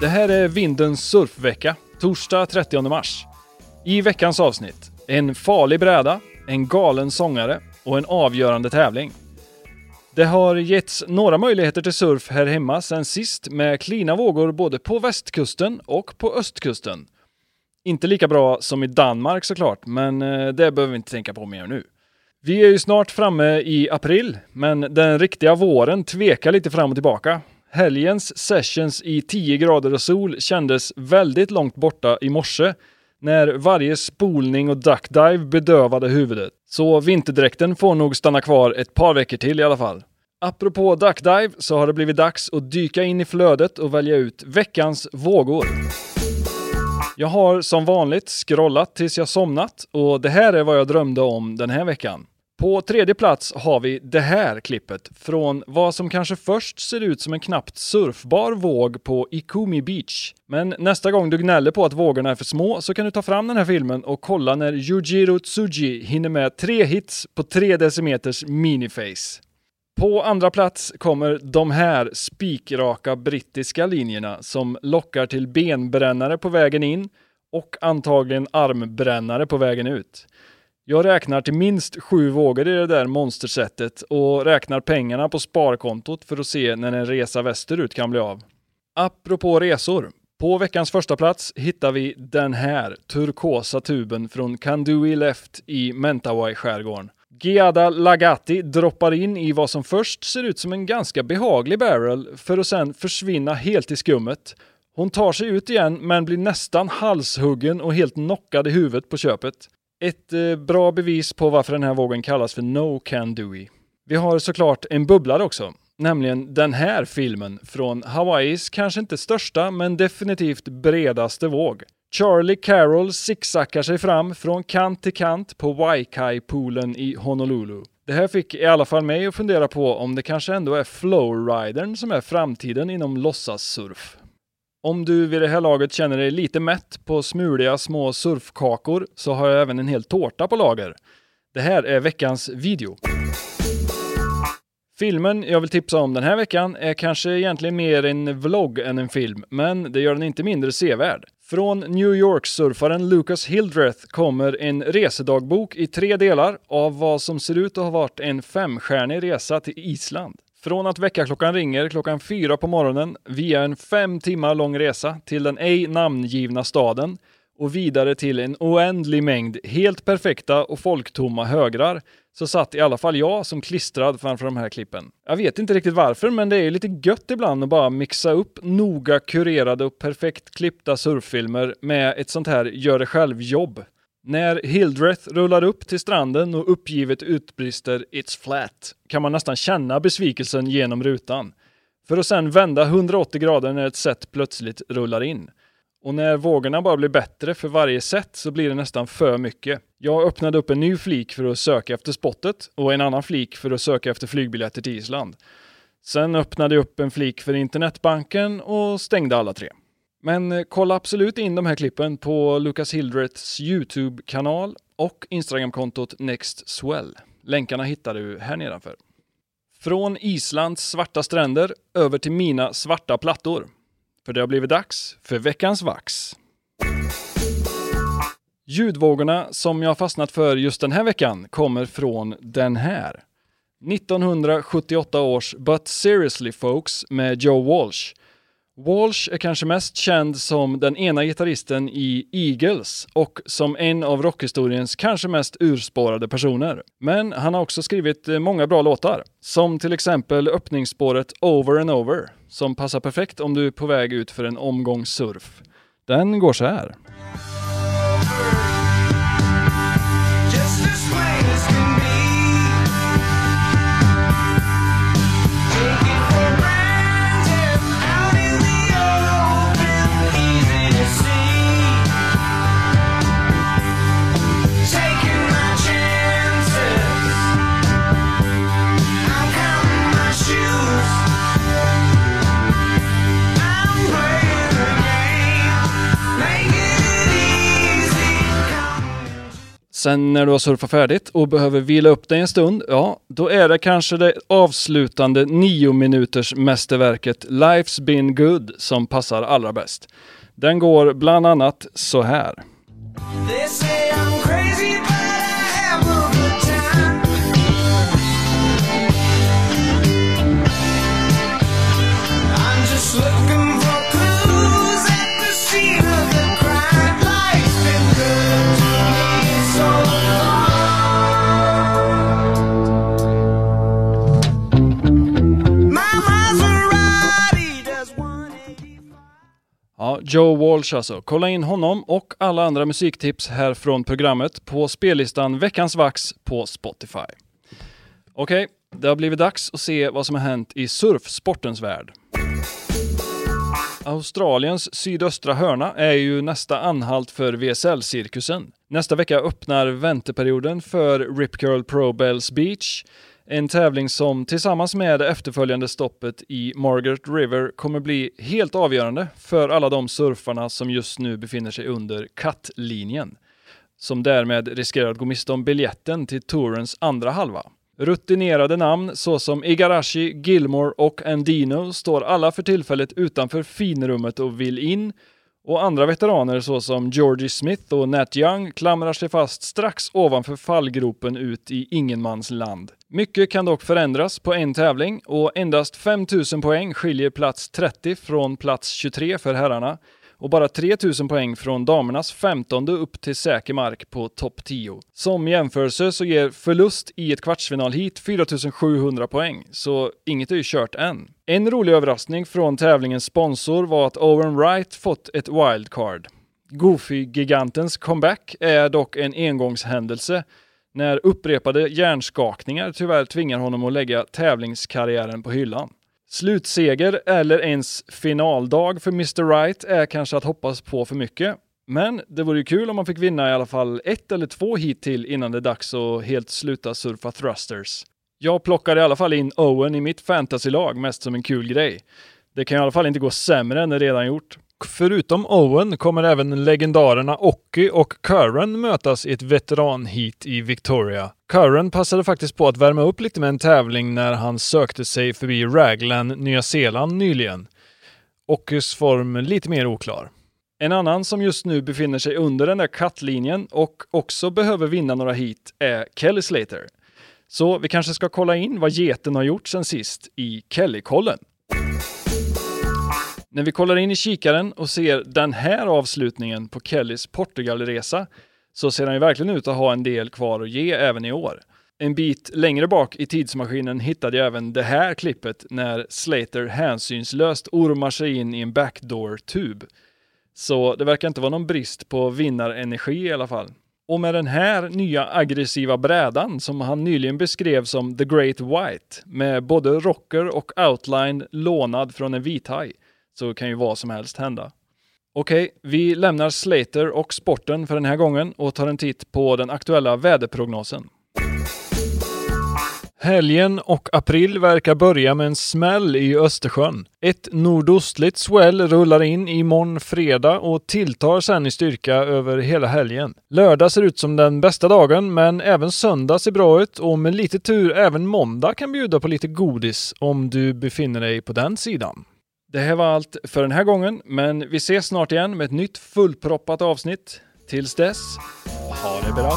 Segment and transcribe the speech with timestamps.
[0.00, 3.24] Det här är Vindens surfvecka, torsdag 30 mars.
[3.84, 9.12] I veckans avsnitt, en farlig bräda, en galen sångare och en avgörande tävling.
[10.14, 14.78] Det har getts några möjligheter till surf här hemma sen sist med klina vågor både
[14.78, 17.06] på västkusten och på östkusten.
[17.84, 21.46] Inte lika bra som i Danmark såklart, men eh, det behöver vi inte tänka på
[21.46, 21.84] mer nu.
[22.42, 26.96] Vi är ju snart framme i april, men den riktiga våren tvekar lite fram och
[26.96, 27.40] tillbaka.
[27.70, 32.74] Helgens sessions i 10 grader och sol kändes väldigt långt borta i morse
[33.20, 36.52] när varje spolning och duckdive bedövade huvudet.
[36.66, 40.04] Så vinterdräkten får nog stanna kvar ett par veckor till i alla fall.
[40.40, 44.42] Apropå duckdive så har det blivit dags att dyka in i flödet och välja ut
[44.46, 45.66] veckans vågor.
[47.16, 51.20] Jag har som vanligt scrollat tills jag somnat och det här är vad jag drömde
[51.20, 52.26] om den här veckan.
[52.60, 57.20] På tredje plats har vi det här klippet från vad som kanske först ser ut
[57.20, 60.34] som en knappt surfbar våg på Ikumi Beach.
[60.46, 63.22] Men nästa gång du gnäller på att vågorna är för små så kan du ta
[63.22, 67.76] fram den här filmen och kolla när Yujiro Tsuji hinner med tre hits på tre
[67.76, 69.40] decimeters miniface.
[70.00, 76.82] På andra plats kommer de här spikraka brittiska linjerna som lockar till benbrännare på vägen
[76.82, 77.08] in
[77.52, 80.26] och antagligen armbrännare på vägen ut.
[80.90, 86.24] Jag räknar till minst sju vågor i det där monstersättet och räknar pengarna på sparkontot
[86.24, 88.42] för att se när en resa västerut kan bli av.
[88.94, 90.10] Apropå resor.
[90.40, 97.10] På veckans första plats hittar vi den här turkosa tuben från Kandui Left i Mentawai-skärgården.
[97.42, 102.36] Giada Lagati droppar in i vad som först ser ut som en ganska behaglig barrel
[102.36, 104.54] för att sen försvinna helt i skummet.
[104.94, 109.16] Hon tar sig ut igen men blir nästan halshuggen och helt knockad i huvudet på
[109.16, 109.68] köpet.
[110.00, 113.68] Ett eh, bra bevis på varför den här vågen kallas för No Can Dewey.
[114.06, 119.70] Vi har såklart en bubblare också, nämligen den här filmen från Hawaiis kanske inte största
[119.70, 121.82] men definitivt bredaste våg.
[122.14, 127.82] Charlie Carroll zigzackar sig fram från kant till kant på Waikai-poolen i Honolulu.
[128.06, 130.84] Det här fick i alla fall mig att fundera på om det kanske ändå är
[130.84, 134.17] flowridern som är framtiden inom låtsassurf.
[134.88, 139.32] Om du vid det här laget känner dig lite mätt på smuliga små surfkakor så
[139.32, 140.94] har jag även en hel tårta på lager.
[141.54, 142.96] Det här är veckans video.
[144.98, 148.98] Filmen jag vill tipsa om den här veckan är kanske egentligen mer en vlogg än
[148.98, 151.24] en film, men det gör den inte mindre sevärd.
[151.50, 157.58] Från New York-surfaren Lucas Hildreth kommer en resedagbok i tre delar av vad som ser
[157.58, 160.34] ut att ha varit en femstjärnig resa till Island.
[160.68, 165.42] Från att väckarklockan ringer klockan fyra på morgonen via en fem timmar lång resa till
[165.42, 167.18] den ej namngivna staden
[167.58, 172.00] och vidare till en oändlig mängd helt perfekta och folktomma högrar
[172.38, 175.10] så satt i alla fall jag som klistrad framför de här klippen.
[175.26, 178.58] Jag vet inte riktigt varför, men det är lite gött ibland att bara mixa upp
[178.62, 183.84] noga kurerade och perfekt klippta surffilmer med ett sånt här gör det själv-jobb.
[184.28, 190.00] När Hildreth rullar upp till stranden och uppgivet utbrister “It's flat” kan man nästan känna
[190.00, 191.52] besvikelsen genom rutan.
[192.08, 195.50] För att sen vända 180 grader när ett set plötsligt rullar in.
[196.04, 199.80] Och när vågorna bara blir bättre för varje set så blir det nästan för mycket.
[199.98, 203.56] Jag öppnade upp en ny flik för att söka efter spottet och en annan flik
[203.56, 205.36] för att söka efter flygbiljetter till Island.
[206.04, 209.68] Sen öppnade jag upp en flik för internetbanken och stängde alla tre.
[210.28, 217.16] Men eh, kolla absolut in de här klippen på Lucas Hildreths YouTube-kanal och Instagram-kontot NextSwell.
[217.42, 218.96] Länkarna hittar du här nedanför.
[219.78, 223.68] Från Islands svarta stränder över till mina svarta plattor.
[224.26, 226.36] För det har blivit dags för veckans vax.
[228.66, 233.24] Ljudvågorna som jag fastnat för just den här veckan kommer från den här.
[233.92, 238.14] 1978 års But Seriously Folks med Joe Walsh.
[238.86, 244.22] Walsh är kanske mest känd som den ena gitarristen i Eagles och som en av
[244.22, 246.82] rockhistoriens kanske mest urspårade personer.
[247.00, 251.90] Men han har också skrivit eh, många bra låtar, som till exempel öppningsspåret Over and
[251.90, 255.62] Over, som passar perfekt om du är på väg ut för en omgång surf.
[256.06, 256.94] Den går så här.
[290.08, 293.48] Sen när du har surfat färdigt och behöver vila upp dig en stund, ja, då
[293.48, 300.08] är det kanske det avslutande nio minuters mästerverket Life's been good som passar allra bäst.
[300.54, 302.54] Den går bland annat så här.
[330.28, 331.22] Joe Walsh alltså.
[331.22, 336.66] Kolla in honom och alla andra musiktips här från programmet på spellistan Veckans Vax på
[336.66, 337.18] Spotify.
[338.34, 342.12] Okej, det har blivit dags att se vad som har hänt i surfsportens värld.
[344.04, 348.72] Australiens sydöstra hörna är ju nästa anhalt för VSL-cirkusen.
[348.90, 353.04] Nästa vecka öppnar vänteperioden för Rip Curl Pro Bells Beach,
[353.50, 359.26] en tävling som tillsammans med det efterföljande stoppet i Margaret River kommer bli helt avgörande
[359.36, 363.36] för alla de surfarna som just nu befinner sig under kattlinjen.
[364.00, 367.62] som därmed riskerar att gå miste om biljetten till tourens andra halva.
[367.98, 374.78] Rutinerade namn såsom Igarashi, Gilmore och Andino står alla för tillfället utanför finrummet och vill
[374.78, 375.12] in
[375.68, 381.36] och andra veteraner såsom Georgie Smith och Nat Young klamrar sig fast strax ovanför fallgropen
[381.36, 382.92] ut i ingenmansland.
[383.08, 388.56] Mycket kan dock förändras på en tävling och endast 5000 poäng skiljer plats 30 från
[388.56, 389.98] plats 23 för herrarna
[390.40, 395.00] och bara 3000 poäng från damernas 15 upp till säker mark på topp 10.
[395.12, 400.62] Som jämförelse så ger förlust i ett kvartsfinal hit 4700 poäng, så inget är ju
[400.64, 401.28] kört än.
[401.46, 406.28] En rolig överraskning från tävlingens sponsor var att Owen Wright fått ett wildcard.
[406.70, 410.44] Goofy-gigantens comeback är dock en engångshändelse
[410.94, 415.90] när upprepade hjärnskakningar tyvärr tvingar honom att lägga tävlingskarriären på hyllan.
[416.30, 419.48] Slutseger eller ens finaldag för Mr.
[419.48, 421.56] Right är kanske att hoppas på för mycket.
[421.86, 424.76] Men det vore ju kul om man fick vinna i alla fall ett eller två
[424.76, 428.04] hit till innan det är dags att helt sluta surfa thrusters.
[428.38, 432.00] Jag plockade i alla fall in Owen i mitt fantasylag mest som en kul grej.
[432.54, 434.58] Det kan i alla fall inte gå sämre än det redan gjort.
[434.86, 441.30] Förutom Owen kommer även legendarerna Ocky och Curran mötas i ett veteranheat i Victoria.
[441.48, 445.32] Curran passade faktiskt på att värma upp lite med en tävling när han sökte sig
[445.32, 447.68] förbi Raglan, Nya Zeeland nyligen.
[448.46, 450.30] Ockus form lite mer oklar.
[450.78, 455.14] En annan som just nu befinner sig under den där kattlinjen och också behöver vinna
[455.14, 456.86] några hit är Kelly Slater.
[457.46, 461.38] Så vi kanske ska kolla in vad geten har gjort sen sist i Kellykollen.
[463.50, 468.26] När vi kollar in i kikaren och ser den här avslutningen på Kellys Portugalresa
[468.72, 471.32] så ser han ju verkligen ut att ha en del kvar att ge även i
[471.32, 471.60] år.
[471.98, 477.68] En bit längre bak i tidsmaskinen hittade jag även det här klippet när Slater hänsynslöst
[477.72, 479.84] ormar sig in i en backdoor-tub.
[480.54, 483.72] Så det verkar inte vara någon brist på vinnarenergi i alla fall.
[484.08, 489.22] Och med den här nya aggressiva brädan som han nyligen beskrev som The Great White
[489.26, 492.92] med både rocker och outline lånad från en vithaj
[493.38, 494.72] så kan ju vad som helst hända.
[495.40, 499.56] Okej, vi lämnar Slater och sporten för den här gången och tar en titt på
[499.56, 501.08] den aktuella väderprognosen.
[503.20, 507.08] Helgen och april verkar börja med en smäll i Östersjön.
[507.20, 513.34] Ett nordostligt swell rullar in imorgon fredag och tilltar sen i styrka över hela helgen.
[513.50, 517.34] Lördag ser ut som den bästa dagen, men även söndag ser bra ut och med
[517.34, 521.76] lite tur även måndag kan bjuda på lite godis om du befinner dig på den
[521.76, 522.24] sidan.
[522.72, 525.70] Det här var allt för den här gången, men vi ses snart igen med ett
[525.70, 527.40] nytt fullproppat avsnitt.
[527.68, 528.18] Tills dess,
[529.02, 529.52] ha det bra!